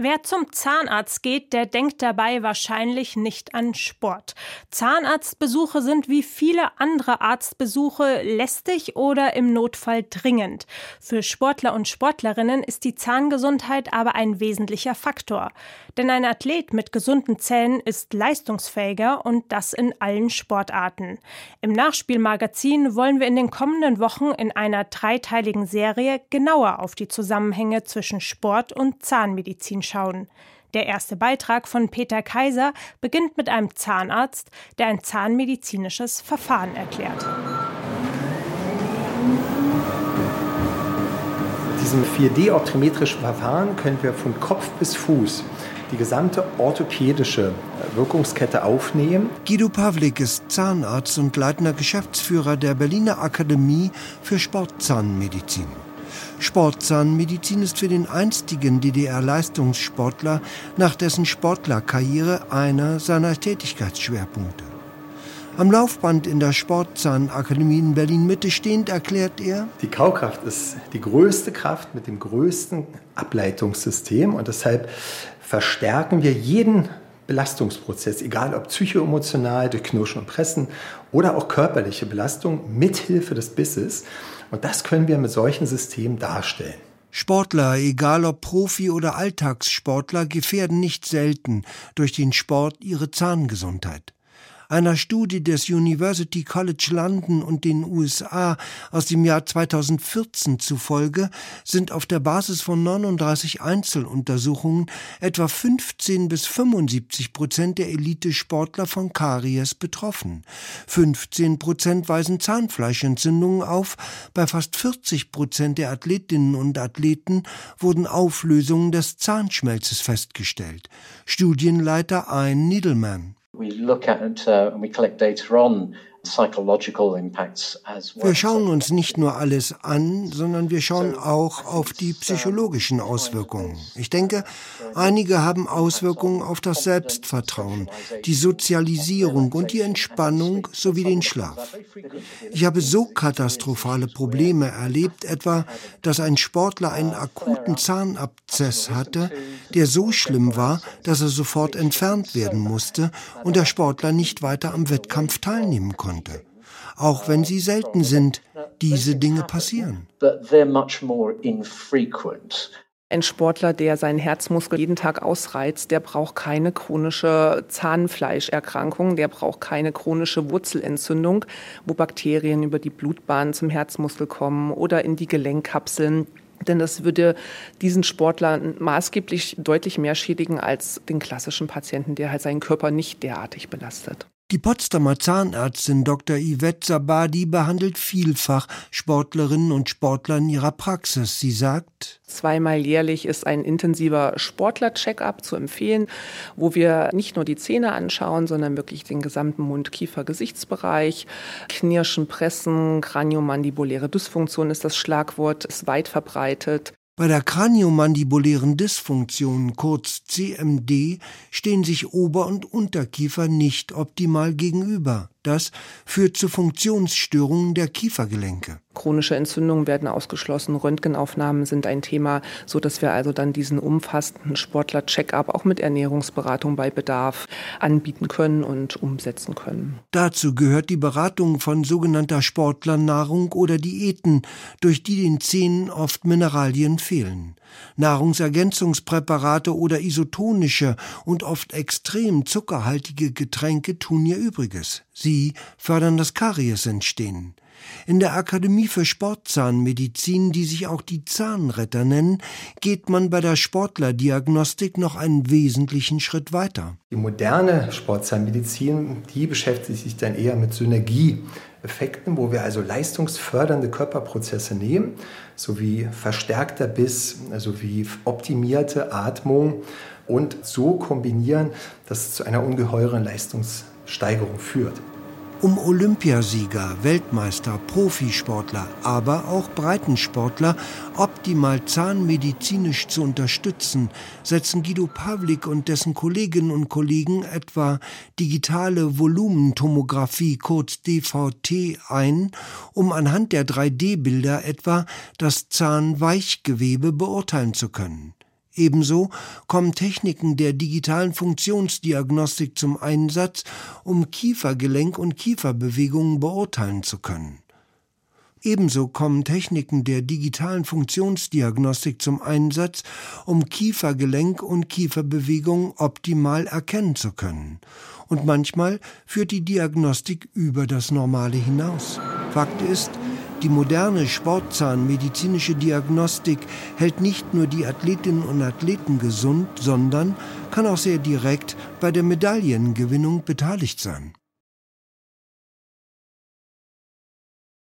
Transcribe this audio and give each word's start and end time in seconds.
Wer 0.00 0.22
zum 0.22 0.52
Zahnarzt 0.52 1.24
geht, 1.24 1.52
der 1.52 1.66
denkt 1.66 2.02
dabei 2.02 2.44
wahrscheinlich 2.44 3.16
nicht 3.16 3.56
an 3.56 3.74
Sport. 3.74 4.36
Zahnarztbesuche 4.70 5.82
sind 5.82 6.08
wie 6.08 6.22
viele 6.22 6.70
andere 6.78 7.20
Arztbesuche 7.20 8.22
lästig 8.22 8.94
oder 8.94 9.34
im 9.34 9.52
Notfall 9.52 10.04
dringend. 10.08 10.68
Für 11.00 11.24
Sportler 11.24 11.74
und 11.74 11.88
Sportlerinnen 11.88 12.62
ist 12.62 12.84
die 12.84 12.94
Zahngesundheit 12.94 13.92
aber 13.92 14.14
ein 14.14 14.38
wesentlicher 14.38 14.94
Faktor. 14.94 15.50
Denn 15.96 16.10
ein 16.10 16.24
Athlet 16.24 16.72
mit 16.72 16.92
gesunden 16.92 17.40
Zähnen 17.40 17.80
ist 17.80 18.14
leistungsfähiger 18.14 19.26
und 19.26 19.50
das 19.50 19.72
in 19.72 19.92
allen 20.00 20.30
Sportarten. 20.30 21.18
Im 21.60 21.72
Nachspielmagazin 21.72 22.94
wollen 22.94 23.18
wir 23.18 23.26
in 23.26 23.34
den 23.34 23.50
kommenden 23.50 23.98
Wochen 23.98 24.30
in 24.30 24.52
einer 24.52 24.84
dreiteiligen 24.84 25.66
Serie 25.66 26.20
genauer 26.30 26.78
auf 26.78 26.94
die 26.94 27.08
Zusammenhänge 27.08 27.82
zwischen 27.82 28.20
Sport 28.20 28.72
und 28.72 29.04
Zahnmedizin 29.04 29.82
anschauen. 29.88 30.28
Der 30.74 30.86
erste 30.86 31.16
Beitrag 31.16 31.66
von 31.66 31.88
Peter 31.88 32.22
Kaiser 32.22 32.74
beginnt 33.00 33.36
mit 33.38 33.48
einem 33.48 33.74
Zahnarzt, 33.74 34.50
der 34.76 34.88
ein 34.88 35.02
zahnmedizinisches 35.02 36.20
Verfahren 36.20 36.76
erklärt. 36.76 37.26
Mit 41.70 41.80
diesem 41.80 42.04
4D-optometrischen 42.04 43.20
Verfahren 43.20 43.76
können 43.76 43.98
wir 44.02 44.12
von 44.12 44.38
Kopf 44.40 44.68
bis 44.78 44.94
Fuß 44.94 45.44
die 45.90 45.96
gesamte 45.96 46.44
orthopädische 46.58 47.54
Wirkungskette 47.94 48.62
aufnehmen. 48.62 49.30
Guido 49.46 49.70
Pavlik 49.70 50.20
ist 50.20 50.50
Zahnarzt 50.50 51.16
und 51.16 51.34
leitender 51.34 51.72
Geschäftsführer 51.72 52.58
der 52.58 52.74
Berliner 52.74 53.22
Akademie 53.22 53.90
für 54.20 54.38
Sportzahnmedizin. 54.38 55.87
Sportzahnmedizin 56.40 57.62
ist 57.62 57.78
für 57.78 57.88
den 57.88 58.08
einstigen 58.08 58.80
DDR-Leistungssportler 58.80 60.40
nach 60.76 60.94
dessen 60.94 61.26
Sportlerkarriere 61.26 62.50
einer 62.50 63.00
seiner 63.00 63.38
Tätigkeitsschwerpunkte. 63.38 64.64
Am 65.56 65.72
Laufband 65.72 66.28
in 66.28 66.38
der 66.38 66.52
Sportzahnakademie 66.52 67.80
in 67.80 67.94
Berlin-Mitte 67.94 68.48
stehend 68.48 68.88
erklärt 68.88 69.40
er, 69.40 69.66
die 69.82 69.88
Kaukraft 69.88 70.44
ist 70.44 70.76
die 70.92 71.00
größte 71.00 71.50
Kraft 71.50 71.96
mit 71.96 72.06
dem 72.06 72.20
größten 72.20 72.86
Ableitungssystem 73.16 74.34
und 74.34 74.46
deshalb 74.46 74.88
verstärken 75.40 76.22
wir 76.22 76.32
jeden 76.32 76.88
Belastungsprozess, 77.28 78.22
egal 78.22 78.54
ob 78.54 78.68
psychoemotional 78.68 79.70
durch 79.70 79.84
Knirschen 79.84 80.22
und 80.22 80.26
Pressen 80.26 80.66
oder 81.12 81.36
auch 81.36 81.46
körperliche 81.46 82.06
Belastung 82.06 82.76
mithilfe 82.76 83.36
des 83.36 83.50
Bisses. 83.50 84.04
Und 84.50 84.64
das 84.64 84.82
können 84.82 85.06
wir 85.06 85.18
mit 85.18 85.30
solchen 85.30 85.66
Systemen 85.66 86.18
darstellen. 86.18 86.80
Sportler, 87.10 87.76
egal 87.76 88.24
ob 88.24 88.40
Profi 88.40 88.90
oder 88.90 89.16
Alltagssportler, 89.16 90.26
gefährden 90.26 90.80
nicht 90.80 91.06
selten 91.06 91.62
durch 91.94 92.12
den 92.12 92.32
Sport 92.32 92.76
ihre 92.80 93.10
Zahngesundheit. 93.10 94.14
Einer 94.70 94.96
Studie 94.96 95.42
des 95.42 95.70
University 95.70 96.44
College 96.44 96.88
London 96.90 97.42
und 97.42 97.64
den 97.64 97.84
USA 97.84 98.58
aus 98.90 99.06
dem 99.06 99.24
Jahr 99.24 99.46
2014 99.46 100.58
zufolge 100.58 101.30
sind 101.64 101.90
auf 101.90 102.04
der 102.04 102.20
Basis 102.20 102.60
von 102.60 102.82
39 102.82 103.62
Einzeluntersuchungen 103.62 104.84
etwa 105.20 105.48
15 105.48 106.28
bis 106.28 106.44
75 106.44 107.32
Prozent 107.32 107.78
der 107.78 107.88
Elitesportler 107.88 108.86
von 108.86 109.14
Karies 109.14 109.74
betroffen. 109.74 110.44
15 110.86 111.58
Prozent 111.58 112.10
weisen 112.10 112.38
Zahnfleischentzündungen 112.38 113.62
auf. 113.62 113.96
Bei 114.34 114.46
fast 114.46 114.76
40 114.76 115.32
Prozent 115.32 115.78
der 115.78 115.90
Athletinnen 115.90 116.54
und 116.54 116.76
Athleten 116.76 117.44
wurden 117.78 118.06
Auflösungen 118.06 118.92
des 118.92 119.16
Zahnschmelzes 119.16 120.02
festgestellt. 120.02 120.90
Studienleiter 121.24 122.26
Ian 122.28 122.68
Needleman. 122.68 123.37
We 123.58 123.72
look 123.72 124.06
at 124.08 124.46
uh, 124.46 124.70
and 124.72 124.80
we 124.80 124.88
collect 124.88 125.18
data 125.18 125.56
on 125.56 125.96
wir 128.22 128.34
schauen 128.34 128.68
uns 128.68 128.90
nicht 128.90 129.18
nur 129.18 129.36
alles 129.36 129.74
an, 129.82 130.30
sondern 130.32 130.70
wir 130.70 130.80
schauen 130.80 131.16
auch 131.16 131.64
auf 131.64 131.92
die 131.92 132.12
psychologischen 132.12 133.00
Auswirkungen. 133.00 133.78
Ich 133.94 134.10
denke, 134.10 134.44
einige 134.94 135.42
haben 135.42 135.68
Auswirkungen 135.68 136.42
auf 136.42 136.60
das 136.60 136.82
Selbstvertrauen, 136.84 137.88
die 138.24 138.34
Sozialisierung 138.34 139.52
und 139.52 139.72
die 139.72 139.80
Entspannung 139.80 140.66
sowie 140.72 141.04
den 141.04 141.22
Schlaf. 141.22 141.76
Ich 142.50 142.64
habe 142.64 142.80
so 142.80 143.04
katastrophale 143.04 144.08
Probleme 144.08 144.68
erlebt, 144.68 145.24
etwa, 145.24 145.66
dass 146.02 146.20
ein 146.20 146.36
Sportler 146.36 146.92
einen 146.92 147.14
akuten 147.14 147.76
Zahnabzess 147.76 148.90
hatte, 148.90 149.30
der 149.74 149.86
so 149.86 150.10
schlimm 150.12 150.56
war, 150.56 150.82
dass 151.04 151.20
er 151.20 151.28
sofort 151.28 151.76
entfernt 151.76 152.34
werden 152.34 152.58
musste 152.58 153.10
und 153.44 153.56
der 153.56 153.64
Sportler 153.64 154.12
nicht 154.12 154.42
weiter 154.42 154.74
am 154.74 154.90
Wettkampf 154.90 155.38
teilnehmen 155.38 155.96
konnte 155.96 156.07
konnte. 156.08 156.42
Auch 156.96 157.28
wenn 157.28 157.44
sie 157.44 157.60
selten 157.60 158.02
sind, 158.02 158.42
diese 158.82 159.16
Dinge 159.16 159.42
passieren. 159.42 160.06
Ein 163.10 163.22
Sportler, 163.22 163.72
der 163.72 163.96
seinen 163.96 164.18
Herzmuskel 164.18 164.78
jeden 164.78 164.96
Tag 164.96 165.22
ausreizt, 165.22 165.90
der 165.90 166.00
braucht 166.00 166.34
keine 166.34 166.72
chronische 166.72 167.64
Zahnfleischerkrankung, 167.68 169.16
der 169.16 169.28
braucht 169.28 169.62
keine 169.62 169.92
chronische 169.92 170.50
Wurzelentzündung, 170.50 171.46
wo 171.86 171.94
Bakterien 171.94 172.62
über 172.62 172.78
die 172.78 172.90
Blutbahn 172.90 173.54
zum 173.54 173.70
Herzmuskel 173.70 174.26
kommen 174.26 174.72
oder 174.72 175.04
in 175.04 175.16
die 175.16 175.26
Gelenkkapseln. 175.26 176.26
Denn 176.66 176.78
das 176.78 177.04
würde 177.04 177.34
diesen 177.80 178.02
Sportler 178.02 178.60
maßgeblich 178.78 179.56
deutlich 179.58 179.96
mehr 179.96 180.14
schädigen 180.14 180.60
als 180.60 181.00
den 181.08 181.18
klassischen 181.18 181.66
Patienten, 181.66 182.14
der 182.14 182.30
halt 182.30 182.42
seinen 182.42 182.60
Körper 182.60 182.90
nicht 182.90 183.22
derartig 183.22 183.70
belastet. 183.70 184.26
Die 184.50 184.56
Potsdamer 184.56 185.18
Zahnärztin 185.18 186.04
Dr. 186.04 186.38
Yvette 186.38 186.86
Sabadi 186.86 187.44
behandelt 187.44 187.98
vielfach 187.98 188.66
Sportlerinnen 188.90 189.72
und 189.72 189.90
Sportler 189.90 190.38
in 190.38 190.48
ihrer 190.48 190.72
Praxis. 190.72 191.38
Sie 191.38 191.50
sagt, 191.50 192.18
Zweimal 192.26 192.78
jährlich 192.78 193.26
ist 193.26 193.46
ein 193.46 193.62
intensiver 193.62 194.32
Sportler-Check-up 194.36 195.44
zu 195.44 195.54
empfehlen, 195.54 196.06
wo 196.56 196.74
wir 196.74 197.10
nicht 197.12 197.36
nur 197.36 197.44
die 197.44 197.56
Zähne 197.56 197.92
anschauen, 197.92 198.46
sondern 198.46 198.78
wirklich 198.78 199.04
den 199.04 199.20
gesamten 199.20 199.60
Mund-Kiefer-Gesichtsbereich. 199.64 201.26
Knirschen, 201.68 202.26
Pressen, 202.26 203.02
kraniomandibuläre 203.02 204.08
Dysfunktion 204.08 204.70
ist 204.70 204.82
das 204.82 204.96
Schlagwort, 204.96 205.66
ist 205.66 205.86
weit 205.86 206.08
verbreitet. 206.08 206.94
Bei 207.18 207.26
der 207.26 207.42
kraniomandibulären 207.42 208.76
Dysfunktion, 208.76 209.74
kurz 209.74 210.22
CMD, 210.22 211.18
stehen 211.50 211.82
sich 211.82 212.12
Ober- 212.12 212.46
und 212.46 212.64
Unterkiefer 212.72 213.48
nicht 213.48 213.90
optimal 213.90 214.54
gegenüber. 214.54 215.28
Das 215.48 215.72
führt 216.04 216.36
zu 216.36 216.46
Funktionsstörungen 216.46 217.72
der 217.72 217.88
Kiefergelenke. 217.88 218.80
Chronische 218.92 219.34
Entzündungen 219.34 219.86
werden 219.86 220.06
ausgeschlossen, 220.06 220.76
Röntgenaufnahmen 220.76 221.64
sind 221.64 221.86
ein 221.86 222.02
Thema, 222.02 222.42
so 222.66 222.80
dass 222.80 223.00
wir 223.00 223.12
also 223.12 223.32
dann 223.32 223.54
diesen 223.54 223.78
umfassenden 223.78 224.56
Sportler-Check-up 224.56 225.48
auch 225.48 225.64
mit 225.64 225.80
Ernährungsberatung 225.80 226.76
bei 226.76 226.90
Bedarf 226.90 227.46
anbieten 227.80 228.28
können 228.28 228.62
und 228.62 229.02
umsetzen 229.02 229.54
können. 229.54 230.00
Dazu 230.10 230.54
gehört 230.54 230.90
die 230.90 230.98
Beratung 230.98 231.60
von 231.60 231.82
sogenannter 231.82 232.42
Sportlernahrung 232.42 233.52
oder 233.52 233.78
Diäten, 233.78 234.42
durch 234.82 235.02
die 235.02 235.22
den 235.22 235.40
Zähnen 235.40 235.88
oft 235.88 236.26
Mineralien 236.26 236.98
fehlen. 236.98 237.54
Nahrungsergänzungspräparate 237.96 239.74
oder 239.74 240.00
isotonische 240.00 240.96
und 241.24 241.42
oft 241.42 241.72
extrem 241.72 242.44
zuckerhaltige 242.44 243.32
Getränke 243.32 243.98
tun 243.98 244.26
ihr 244.26 244.36
Übriges. 244.36 245.04
Sie 245.20 245.54
fördern 245.76 246.16
das 246.16 246.32
Kariesentstehen. 246.32 247.54
In 248.06 248.20
der 248.20 248.34
Akademie 248.34 248.86
für 248.86 249.04
Sportzahnmedizin, 249.04 250.52
die 250.52 250.64
sich 250.64 250.86
auch 250.86 251.02
die 251.02 251.24
Zahnretter 251.24 252.04
nennen, 252.04 252.38
geht 252.80 253.08
man 253.08 253.28
bei 253.28 253.40
der 253.40 253.56
Sportlerdiagnostik 253.56 254.96
noch 254.96 255.16
einen 255.16 255.50
wesentlichen 255.50 256.20
Schritt 256.20 256.52
weiter. 256.52 256.96
Die 257.10 257.16
moderne 257.16 257.90
Sportzahnmedizin, 257.90 259.24
die 259.34 259.48
beschäftigt 259.48 260.04
sich 260.04 260.16
dann 260.16 260.36
eher 260.36 260.54
mit 260.54 260.72
Synergieeffekten, 260.72 262.36
wo 262.36 262.52
wir 262.52 262.62
also 262.62 262.80
leistungsfördernde 262.80 263.90
Körperprozesse 263.90 264.76
nehmen, 264.76 265.14
sowie 265.56 266.08
verstärkter 266.12 266.86
Biss, 266.86 267.38
sowie 267.56 268.06
optimierte 268.24 269.12
Atmung 269.12 269.82
und 270.28 270.58
so 270.62 270.94
kombinieren, 270.94 271.70
dass 272.06 272.28
es 272.28 272.34
zu 272.34 272.44
einer 272.44 272.62
ungeheuren 272.62 273.24
Leistungssteigerung 274.08 274.58
führt. 274.58 275.00
um 275.60 275.76
Olympiasieger, 275.76 276.96
Weltmeister, 277.02 277.80
Profisportler, 277.88 278.86
aber 279.02 279.48
auch 279.48 279.68
Breitensportler 279.70 280.76
optimal 281.16 281.84
zahnmedizinisch 281.84 283.08
zu 283.08 283.24
unterstützen, 283.24 284.08
setzen 284.44 284.84
Guido 284.84 285.08
Pavlik 285.12 285.66
und 285.66 285.88
dessen 285.88 286.14
Kolleginnen 286.14 286.70
und 286.70 286.88
Kollegen 286.88 287.42
etwa 287.42 287.98
digitale 288.38 289.18
Volumentomographie 289.18 290.58
kurz 290.58 291.02
DVT 291.02 291.98
ein, 292.06 292.52
um 292.92 293.10
anhand 293.10 293.52
der 293.52 293.66
3D-Bilder 293.66 294.64
etwa 294.64 295.06
das 295.38 295.68
Zahnweichgewebe 295.70 297.10
beurteilen 297.10 297.74
zu 297.74 297.88
können. 297.88 298.32
Ebenso 298.78 299.30
kommen 299.66 299.92
Techniken 299.94 300.56
der 300.56 300.72
digitalen 300.72 301.34
Funktionsdiagnostik 301.34 302.78
zum 302.78 302.96
Einsatz, 302.96 303.64
um 304.04 304.30
Kiefergelenk 304.30 305.18
und 305.18 305.36
Kieferbewegungen 305.36 306.38
beurteilen 306.38 307.02
zu 307.02 307.18
können. 307.18 307.58
Ebenso 308.62 309.08
kommen 309.08 309.44
Techniken 309.44 310.04
der 310.04 310.22
digitalen 310.22 310.84
Funktionsdiagnostik 310.84 312.20
zum 312.20 312.42
Einsatz, 312.42 313.02
um 313.46 313.64
Kiefergelenk 313.68 314.62
und 314.62 314.88
Kieferbewegungen 314.88 315.92
optimal 315.96 316.66
erkennen 316.66 317.14
zu 317.14 317.32
können. 317.32 317.78
Und 318.26 318.46
manchmal 318.46 319.00
führt 319.26 319.52
die 319.52 319.64
Diagnostik 319.64 320.48
über 320.54 320.86
das 320.86 321.10
Normale 321.10 321.56
hinaus. 321.56 322.20
Fakt 322.52 322.82
ist, 322.82 323.10
die 323.62 323.68
moderne 323.68 324.26
sportzahnmedizinische 324.26 325.74
Diagnostik 325.74 326.58
hält 326.96 327.20
nicht 327.20 327.54
nur 327.54 327.66
die 327.66 327.86
Athletinnen 327.86 328.42
und 328.42 328.62
Athleten 328.62 329.18
gesund, 329.18 329.68
sondern 329.80 330.36
kann 330.70 330.86
auch 330.86 330.96
sehr 330.96 331.18
direkt 331.18 331.76
bei 332.00 332.10
der 332.10 332.22
Medaillengewinnung 332.22 333.44
beteiligt 333.44 334.00
sein. 334.00 334.32